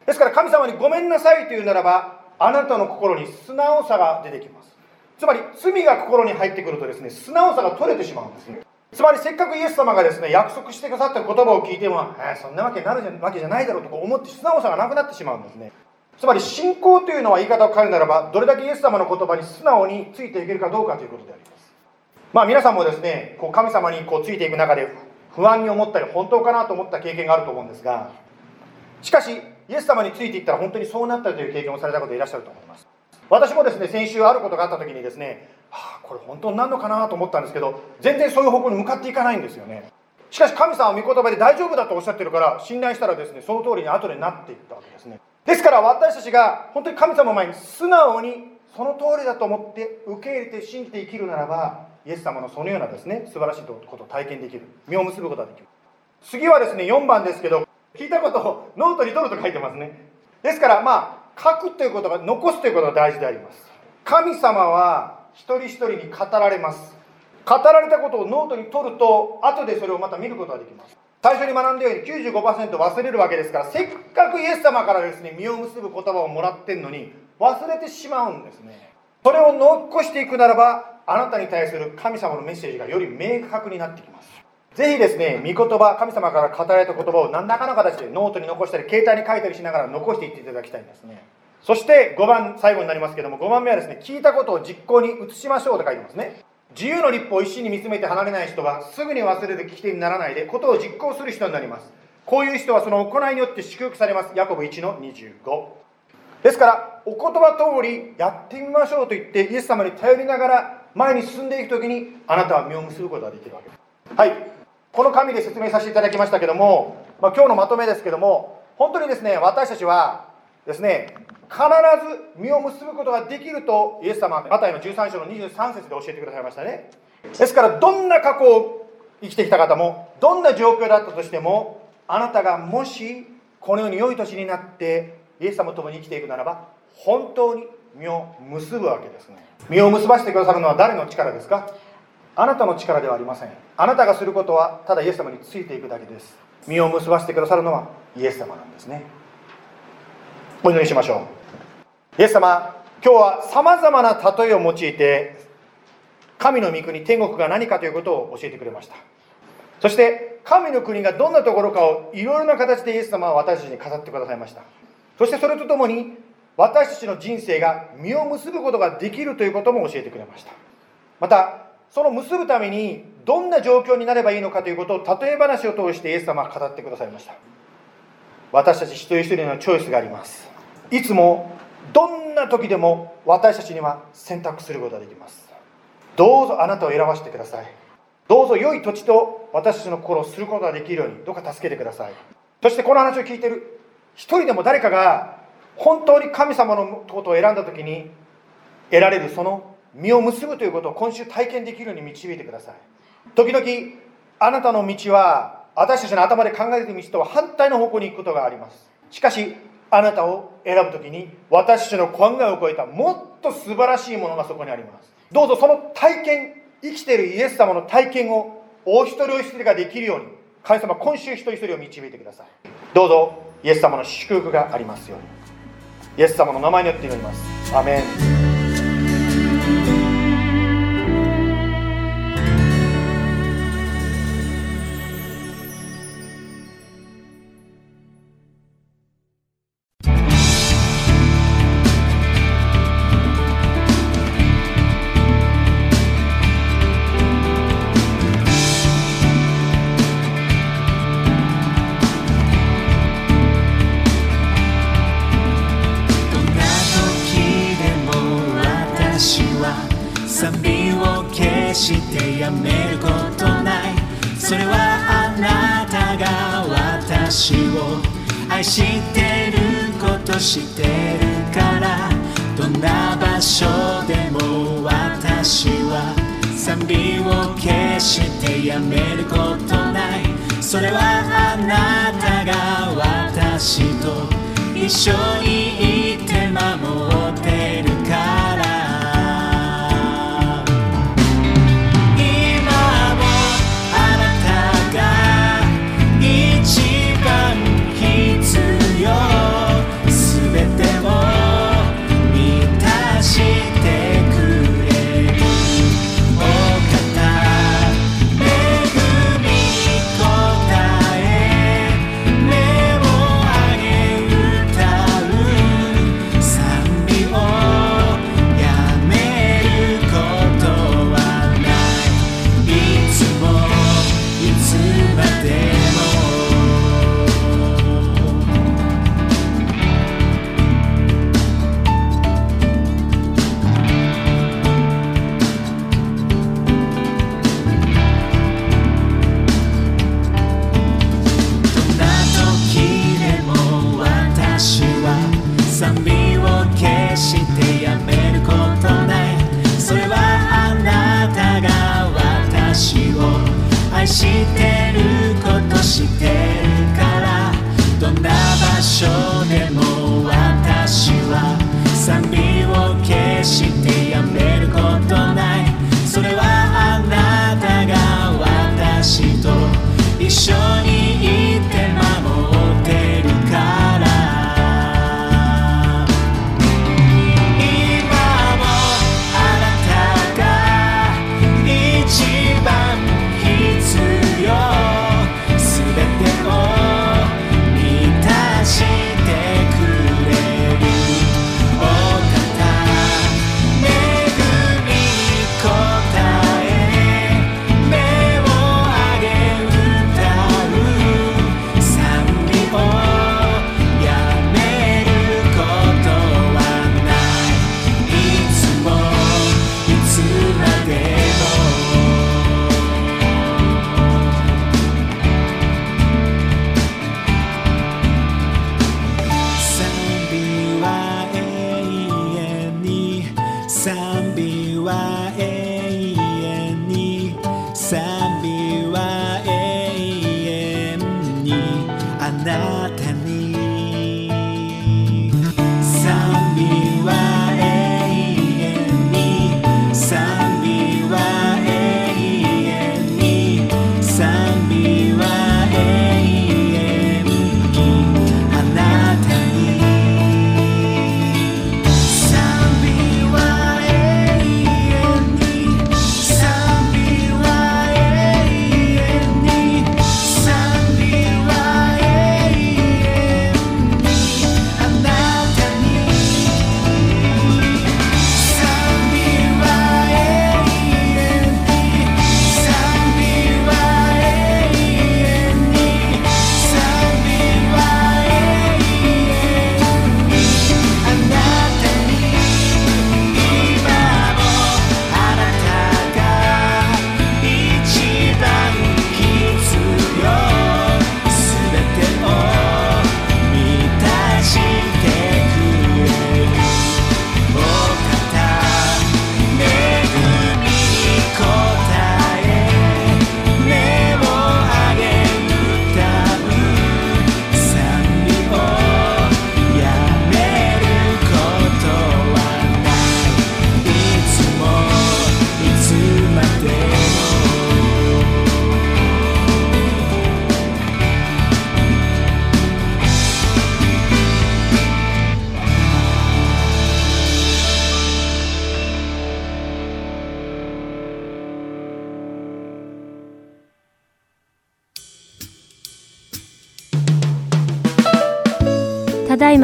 [0.07, 4.76] ですから神様にごめんなさいというならば、あなたの心に素直さが出てきます。
[5.19, 8.61] つまり、罪が心に入ってくるとですね、素直さが取れてしまうんですね。
[8.93, 15.73] つまり、せっかくイエス様がですね、約束してくださった言葉を聞いても、えー、そんなわけになるわけじゃないだろうと思って素直さがなくなってしまうんですね。
[16.19, 21.73] つまり信仰というのは言い方を変えるならばどれだけイエス様の言葉に素直についていけるかどうかということであります
[22.33, 24.89] まあ皆さんもですねこう神様にこうついていく中で
[25.33, 28.11] 不安に思ったり本当かなと思った経験があると思うんですが
[29.03, 29.31] しかし
[29.69, 32.87] イエス様についていったら本当にそうなったという経験をされた方いらっしゃると思います
[33.29, 39.91] 私もですね先週あることがあった時にですね、はあ、これ本当になるのかなと思ったんですけど全然そういう方向に向かっていかないんですよね。
[40.31, 45.21] しかし神様は御言葉で大丈夫だとおっしゃってるから信頼したらですねその通りに後でなっていったわけですね。
[45.45, 54.63] ですから私たちが本当に神様の前に素直にその通りだと思って受け入れて信じて生きるならばイエス様のそのようなですね素晴らしいことを体験できる。
[54.89, 55.67] 実を結ぶことができる。
[56.23, 59.99] 次はですね4番ですけど聞いたことをノートに取ると書いてますね。
[60.43, 63.71] ですからまあ書くということが残すということが大事であります。
[64.05, 66.97] 神様は一人一人に語られます。
[67.45, 70.97] 語られたことをノートに取ると後でそれをまた見ることができます。
[71.23, 78.93] 最初に学んだように95%忘れるわけですからせっかくイエス様からですね実を結ぶ言葉をもらってんのに忘れてしまうんですね。
[79.25, 84.29] それを残していくならばあなたに対する神様のメッセージがより明確になってきます。
[84.77, 91.25] ぜひですね、御言葉、神様から語られた言葉を何らかの形でノートに残したり、携帯に書いたりしながら残していっていただきたいんですね。
[91.63, 96.43] そして5番、最後になりますけども、5番目はですね、聞いたことを実行に移しましょうと書いてますね。
[96.73, 101.91] 自由の立法を一心に見つめて離れない人は、すぐに忘れる聞き手にならないで、ことを実行する人になります。
[102.27, 104.33] こういう人はその行いによって祝福されます。
[104.35, 105.69] ヤコブ1の25。
[106.43, 113.81] ですから、お言葉通りやってみましょうと言って、イエス様に頼りながら前に進んでいくときに、あなたは実を結ぶことができるわけです。
[114.15, 114.56] はい。
[114.97, 120.29] この紙で説明させていただきましたけども、まあ、今日のまとめですけども、本当にですね、私たちは
[120.67, 121.15] ですね、
[121.51, 121.61] 必
[122.35, 126.91] ず実を結ぶことができると、イエス様、マタイの13章の23節で教えてくださいましたね。
[127.39, 128.91] ですから、どんな過去を
[129.21, 133.27] 生きてきた方も、どんな状況だったとしても、あなたがもし、
[133.61, 137.67] このように良い年になって、イエス様と共に生きていくならば、本当に
[137.97, 139.45] 実を結ぶわけですね。
[139.69, 141.69] 実を結ばせてくださるのは誰の力ですか？
[142.37, 143.51] あなたの力ではありません。
[143.79, 146.37] あなたがすることはただイエス様についていくだけです。
[146.67, 149.03] 実を結ばせてくださるのはイエス様なんですね。
[150.63, 151.27] お祈りしましょ
[152.19, 152.21] う。
[152.21, 155.47] イエス様今日はさまざまな例えを用いて
[156.39, 158.97] 神の御国天国が何かということを教えてくれました。
[159.81, 164.63] そして神の国がどんなところかをいろいろな形でイエス様は私たちに語ってくださいました。
[165.19, 166.19] そしてそれとともに
[166.57, 170.53] 私たちの人生が実を結ぶことができるということも教えてくれました。
[171.21, 177.35] またその結ぶためにどんな状況になればいいのかということを例え話を通してイエス様は語ってくださいました。
[178.53, 180.49] 私たち一人一人のチョイスがあります。
[180.91, 181.51] いつも
[181.93, 185.49] どんな時でも私たちには選択することができます。
[186.17, 187.67] どうぞあなたを選ばせてください。
[188.29, 192.13] どうぞ良い土地と私たちの心をすることができるようにどうか助けてください。
[192.63, 193.81] そしてこの話を聞いてる
[194.15, 195.39] 一人でも誰かが
[195.77, 198.11] 本当に神様のことを選んだ時に
[198.91, 202.75] 得られるその実を結ぶということを今週体験できるように導いてください。
[203.35, 203.65] 時々
[204.39, 208.91] あなたの道は私たちの頭で考えている道とは反対の方向に行くことがあります。
[209.11, 209.57] しかし
[209.91, 215.13] あなたを選ぶ時に私たちの考えを超えたもっと素晴らしいものがそこにあります。
[215.33, 220.27] どうぞその体験生きているイエス様の体験をお一人お一人ができるように
[220.63, 222.47] 神様今週一人一人を導いてください。
[222.95, 225.25] どうぞイエス様の祝福がありますように。
[226.19, 227.77] イエス様の名前によって祈ります。
[227.77, 228.46] アメン。
[278.67, 279.37] やめるこ
[279.69, 280.25] とない。
[280.61, 282.53] それはあなたが
[282.97, 284.29] 私と
[284.75, 285.13] 一緒
[285.43, 285.66] に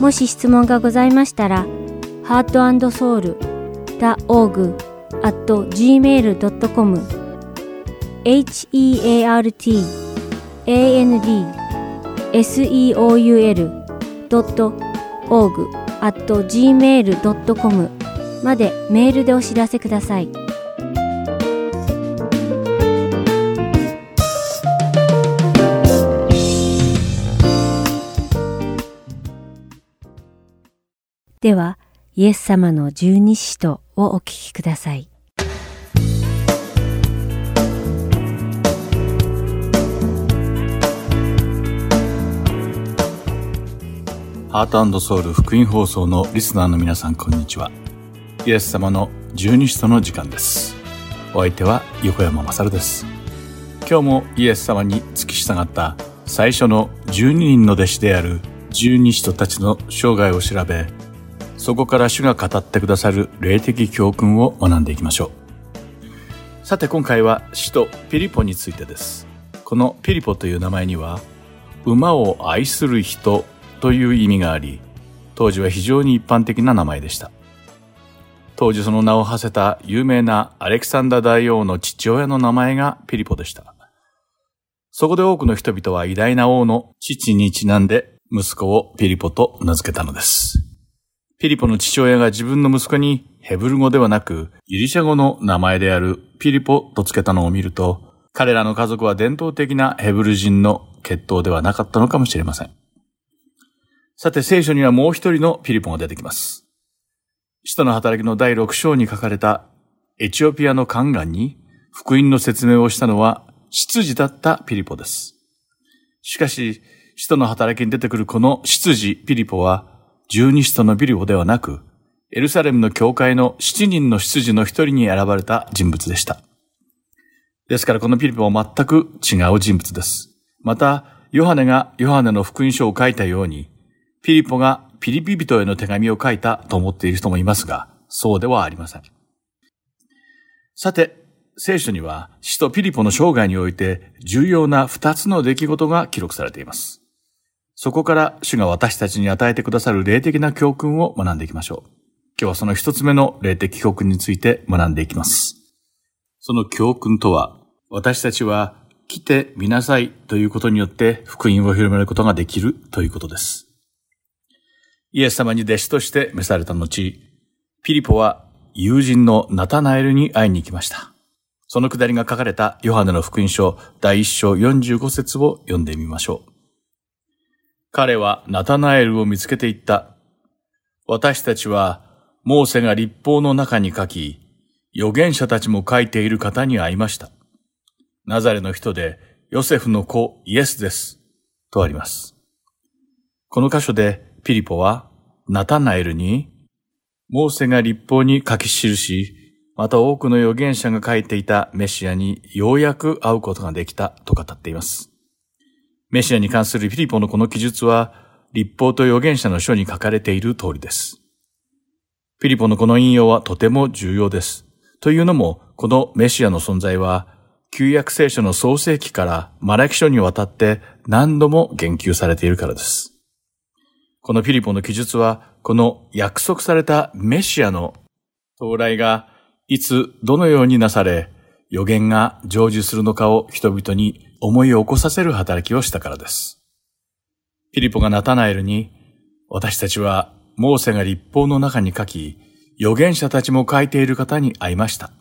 [0.00, 1.64] もし質問がございましたら、
[2.24, 4.74] heartandsoul.org
[5.22, 7.22] at gmail.com
[8.24, 9.52] heart
[10.66, 11.20] and
[12.32, 13.68] seoul.org
[16.00, 17.90] at gmail.com
[18.42, 20.41] までメールでお知らせください。
[31.42, 31.76] では、
[32.14, 35.08] イエス様の十二使徒をお聞きください。
[44.50, 47.72] ハートソウル福音放送のリスナーの皆さんこんにちは。
[48.46, 50.76] イエス様の十二使徒の時間です。
[51.34, 53.04] お相手は横山まさるです。
[53.80, 58.40] 今日もイエス様に付き従った最初の12人の弟子である
[58.70, 60.86] 十二使徒たちの生涯を調べ、
[61.62, 65.30] そこから主が語ってくださる霊的教訓を学んでいきましょ
[66.64, 66.66] う。
[66.66, 69.28] さて今回は使徒ピリポについてです。
[69.62, 71.20] このピリポという名前には、
[71.84, 73.44] 馬を愛する人
[73.80, 74.80] という意味があり、
[75.36, 77.30] 当時は非常に一般的な名前でした。
[78.56, 83.76] 当時その名を馳せた有名なアレクサンダー大王の父親の名前がピリポでした。
[84.90, 90.71] そこで多くの人々は偉大な王の父にちなんで息子をピリポと名付けたのです。
[91.42, 98.00] ピリポの父親が自分の息子にヘブル語ではなくギリシャ語の名前であるピリポと付けたのを見ると、
[98.32, 102.70] 彼らの家族は伝統的なヘブル人の血統ではなかったのかもしれません。
[104.14, 106.64] さて聖書にはもう一人のピリポが出てきます。
[107.64, 109.64] 使徒の働きの第6章に書かれた
[110.20, 111.58] エチオピアの宦官に
[111.90, 115.34] 福音の説明をしたのは執事だったピリポです。
[116.20, 116.82] しかし、
[117.16, 119.91] 使徒の働きに出てくるこの執事ピリポは
[120.32, 121.80] 十二使徒のピリポではなく、
[122.30, 126.40] エルサレムの教会の七人の執事の一人に選ばれた人物でした。
[127.68, 130.30] ですからこのピリポは全く違う人物です。
[130.62, 133.68] また、ヨハネがヨハネの福音書を書いたように、
[134.22, 139.02] ピリポがピリピ人への手紙を書いたと思っている人もいますが、そうではありません。
[140.74, 141.14] さて、
[141.58, 147.01] 聖書には使徒ピリポの生涯において重要な二つの出来事が記録されています。
[147.84, 151.90] そこから主が私たちに与えてくださる霊的な教訓を学んでいきましょう。
[152.40, 155.56] 今日はその一つ目の霊的教訓について学んでいきます。
[156.38, 157.58] その教訓とは、
[157.90, 158.76] 私たちは
[159.08, 163.66] 来てみなさいということによって福音を広めることができるということです。
[165.10, 167.20] イエス様に弟子として召された後、
[167.82, 171.10] ピリポは友人のナタナエルに会いに行きました。
[171.66, 176.51] そのくだりが書かれたヨハネの福音書第1章45節を読んでみましょう。
[177.94, 180.16] 彼はナタナエルを見つけて言った。
[181.06, 182.02] 私たちは
[182.42, 184.40] モーセが立法の中に書き、
[184.96, 187.28] 預言者たちも書いている方に会いました。
[188.24, 189.18] ナザレの人で
[189.50, 191.20] ヨセフの子イエスです。
[191.70, 192.34] とあります。
[193.50, 195.10] この箇所でピリポは
[195.46, 196.50] ナタナエルに
[197.28, 199.36] モーセが立法に書き記し、
[199.76, 205.11] また多くの預言者が書いていたメシアにようやく会うことができたと語っています。
[206.12, 208.12] メシアに関するピリポのこの記述は、
[208.52, 211.22] 立法と預言者の書に書かれている通りです。
[212.38, 214.66] ピリポのこの引用はとても重要です。
[215.00, 217.28] というのも、このメシアの存在は、
[217.70, 223.14] 旧約聖書の創世記からマラキ書にわたって何度も言及されているからです。
[224.20, 227.94] このピリポの記述は、この約束されたメシアの
[228.56, 229.28] 到来が
[229.66, 231.30] いつどのようになされ、
[231.70, 236.60] 予言が成就するのかを人々に思いを起こさせる働きをしたからです。
[237.70, 238.90] ピリポがナタナエルに、
[239.48, 242.38] 私たちはモーセが立法の中に書き、
[242.80, 245.12] 預言者たちも書いている方に会いました。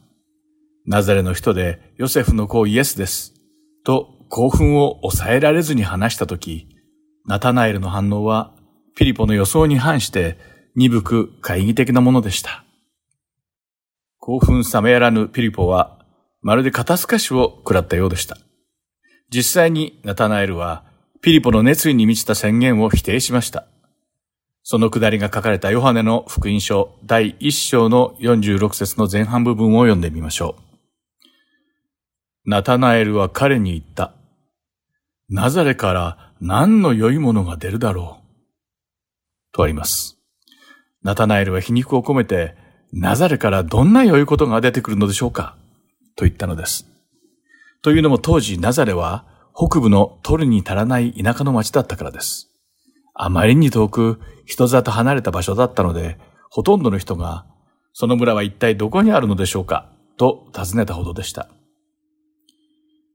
[0.87, 3.35] ナザレの人でヨセフの子イエスです。
[3.83, 6.67] と興奮を抑えられずに話したとき、
[7.27, 8.55] ナタナエルの反応は
[8.95, 10.39] ピリポの予想に反して
[10.75, 12.63] 鈍く懐疑的なものでした。
[14.17, 15.99] 興奮冷めやらぬピリポは
[16.41, 18.39] まるで肩透かしを食らったようでした。
[19.33, 20.83] 実際にナタナエルは
[21.21, 23.65] ピリポの熱意に満ちた宣言を否定しました。
[24.63, 30.55] そのくだりが書かれたヨハネの福音書第1章の46節の前半部分を読んでみましょ
[32.45, 32.49] う。
[32.49, 34.13] ナタナエルは彼に言った。
[35.29, 39.53] ナザレから何の良いものが出るだろう。
[39.53, 40.17] とあります。
[41.03, 42.55] ナタナエルは皮肉を込めて、
[42.91, 45.55] ナザレからどんな良いことが出てくるのでしょうか
[46.15, 46.90] と言ったのです。
[47.81, 49.25] というのも当時ナザレは
[49.55, 52.49] 北部のトルに足らない田舎の町だったからです。
[53.13, 56.17] あまりに遠く人里離れた場所だったので、
[56.49, 57.45] ほとんどの人が、
[57.93, 61.49] その村は一体どこにあるのでしょうかと尋ねたほどでした。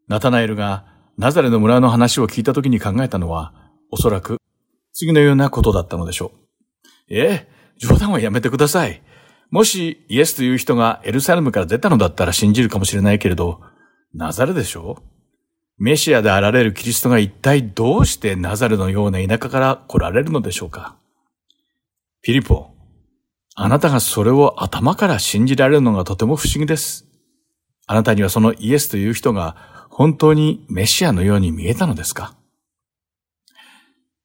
[0.08, 0.84] ナタナエルが
[1.18, 3.54] ナザレの村の話を聞いた時に考えたのは、
[3.90, 4.38] おそらく
[4.92, 6.84] 次のようなことだったのでしょう。
[7.08, 7.48] ええ、
[7.78, 9.02] 冗談はやめてください。
[9.50, 13.60] もしイエスという人がエルサレムから出たのだったら信じるかもしれないけれど、
[14.14, 15.02] ナザレでしょ？
[15.78, 20.96] メシアであられるキリストが一体どうしてナザレのような田舎から来られるのでしょうか？
[22.22, 22.70] ピリポ、
[23.54, 27.06] あなたがそれを頭から信じられるのがとても不思議です。
[27.86, 32.34] あなたにはそのイエスという人が本当にメシアのように見えたのですか？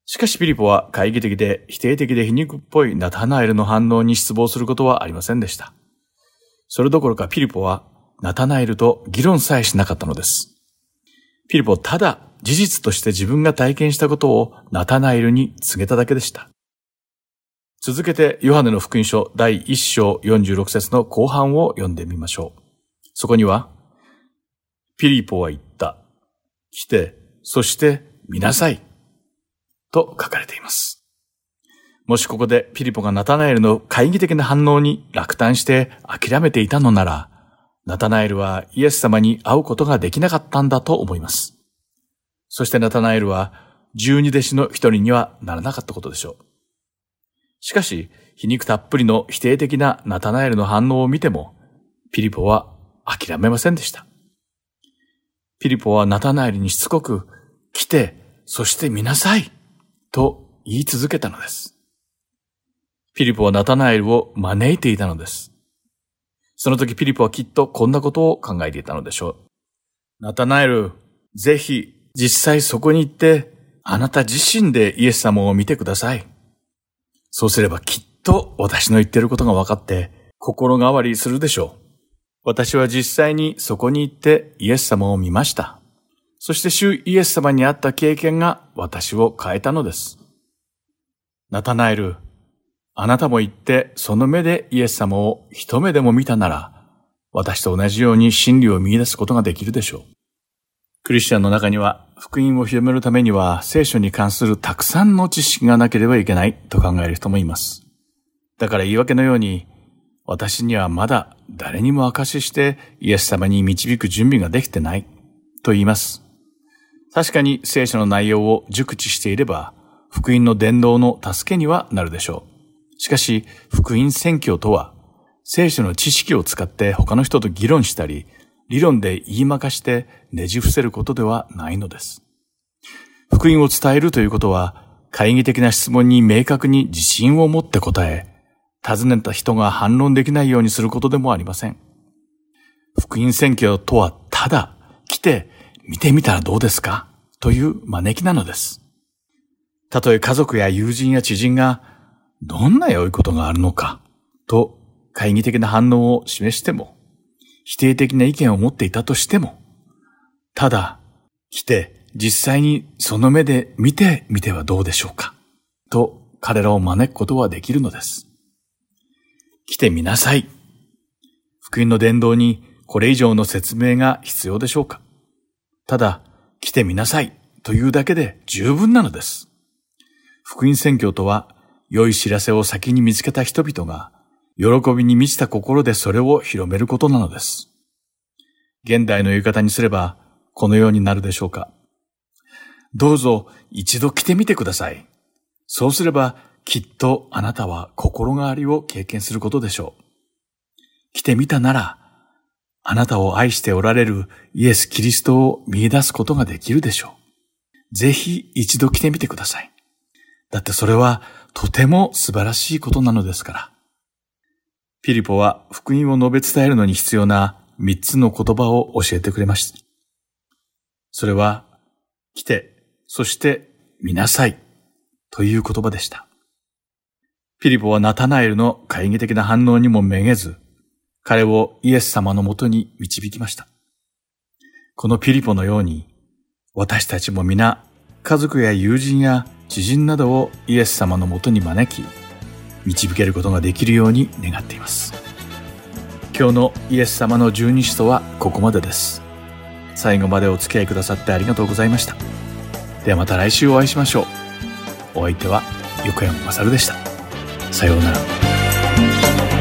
[0.06, 5.74] しかしピリポは懐疑的で否定的で皮肉っぽいナタナエルの反応に失望することはありませんでした。
[6.68, 7.84] それどころかピリポは
[8.22, 10.56] ナタナエルと議論さえしなかったのです。
[11.50, 16.50] ピリポただ事実として自分が体験したことをナタナエルに告げただけでした。
[17.82, 22.62] 続けてヨハネの福音書第1章46節の後半を読んでみましょう。
[23.16, 23.70] そこには、
[24.98, 25.98] ピリポは言った。
[26.70, 28.82] 来て、そして見なさい。
[29.92, 31.04] と書かれています。
[32.06, 37.31] もしここでピリポがナタナエルの懐疑的な反応に落胆して諦めていたのなら、
[37.86, 41.58] ナタナエルはイエス様に会うことができなかったんだと思います。
[42.48, 43.54] そしてナタナエルは
[43.96, 46.46] 十二弟子の一人にはならなかったことでしょう。
[47.60, 51.56] しかし、皮肉たっぷりの否定的なナタナエルの反応を見ても、
[52.12, 52.74] ピリポは
[53.06, 54.06] 諦めませんでした。
[55.60, 57.28] ピリポはナタナエルにしつこく、
[57.72, 58.16] 来て、
[58.46, 59.52] そして見なさい、
[60.12, 61.78] と言い続けたのです。
[63.14, 65.51] ピリポはナタナエルを招いていたのです。
[66.64, 69.36] その時ピリポはきっとこんなことを考えていたのでしょう。
[70.20, 70.92] ナタナエル、
[71.34, 73.52] ぜひ実際そこに行って、
[73.82, 76.24] あなた自身でイエス様を見てください。
[77.32, 81.80] そうすればきっと私の言ってることが分かって心変わりするでしょう。
[82.44, 85.80] 私は実際にそこに行ってイエス様を見ました。
[86.38, 90.20] そして主イエス様に会った経験が私を変えたのです。
[91.50, 92.18] ナタナエル、
[92.94, 96.72] あなたも行ってその目でイエス様を一目でも見たなら、
[97.32, 100.02] 私と同じように真理を見出すことができるでしょう。
[101.04, 107.84] クリスチャンの中には福音を広めるためには聖書に関するたくさんの知識がなければいけないと考える人もいます。
[108.60, 109.66] だから言い訳のように、
[110.26, 115.06] 私にはまだ誰にも証ししてイエス様に導く準備ができてない
[115.64, 116.22] と言います。
[117.14, 119.74] 確かに聖書の内容を熟知していれば、
[120.12, 122.51] 福音の伝道の助けにはなるでしょう。
[123.02, 124.94] しかし、福音宣教とは、
[125.44, 128.28] 聖書の知識を使って他の人と議論したり、
[128.70, 132.22] 理論で言いまかしてねじ伏せることではないのです。
[133.34, 138.28] 福音を伝えるということは、懐疑的な質問に明確に自信を持って答え、
[138.84, 141.78] 尋ねた人が反論できないようにすることでもありません。
[143.00, 144.76] 福音宣教とはただ
[145.08, 145.50] 来て
[145.90, 147.08] 見てみたらどうですか？
[147.40, 148.80] という招きなのです。
[149.90, 151.91] たとえ家族や友人や知人が
[152.44, 154.02] どんな良いことがあるのか？
[154.48, 154.80] と
[155.14, 156.96] 懐疑的な反応を示しても、
[157.64, 159.62] 否定的な意見を持っていたとしても、
[160.56, 161.00] ただ
[161.50, 165.34] 来て実際にその目で見てみてはどうでしょうか？
[165.90, 168.28] と彼らを招くことはできるのです。
[169.68, 170.50] 来てみなさい。
[171.60, 175.00] 福音の伝道にこれ以上の説明が必要でしょうか？
[175.88, 176.22] ただ、
[176.60, 179.48] 来てみなさいというだけで十分なのです。
[180.44, 181.56] 福音宣教とは、
[181.92, 184.14] 良い知らせを先に見つけた人々が、
[184.58, 187.68] 喜びに満ちた心でそれを広めることなのです。
[188.86, 190.18] 現代の言い方にすれば、
[190.54, 191.70] このようになるでしょうか
[192.96, 195.06] どうぞ一度来てみてください。
[195.68, 200.04] そうすればきっとあなたは心変わりを経験することでしょう。
[201.12, 201.98] 来てみたなら、
[202.84, 207.18] あなたを愛しておられるイエス・キリストを見出すことができるでしょ
[207.92, 207.96] う。
[207.96, 209.72] ぜひ一度来てみてください。
[210.52, 211.22] だってそれは
[211.54, 213.72] とても素晴らしいことなのですから。
[215.02, 219.80] ピリポは福音を述べ伝えるのに必要な三つの言葉を教えてくれました。
[221.12, 221.66] それは、
[222.36, 223.70] 来て、そして
[224.02, 224.58] 見なさい
[225.30, 226.28] という言葉でした。
[227.60, 230.56] ピリポはナタナエルの懐疑的な反応にもめげず、
[231.24, 233.68] 彼をイエス様のもとに導きました。
[234.96, 236.08] このピリポのように、
[236.74, 237.84] 私たちも皆、
[238.24, 242.06] 家族や友人や知人などをイエス様のもとに招き、
[242.86, 245.14] 導けることができるように願っています。
[246.38, 249.22] 今日のイエス様の十二使徒はここまでです。
[249.96, 252.18] 最後までお付き合いくださってありがとうございました。
[253.06, 254.24] ではまた来週お会いしましょ
[255.16, 255.20] う。
[255.20, 255.64] お相手は
[256.06, 256.96] 横山まさるでした。
[257.72, 259.61] さようなら。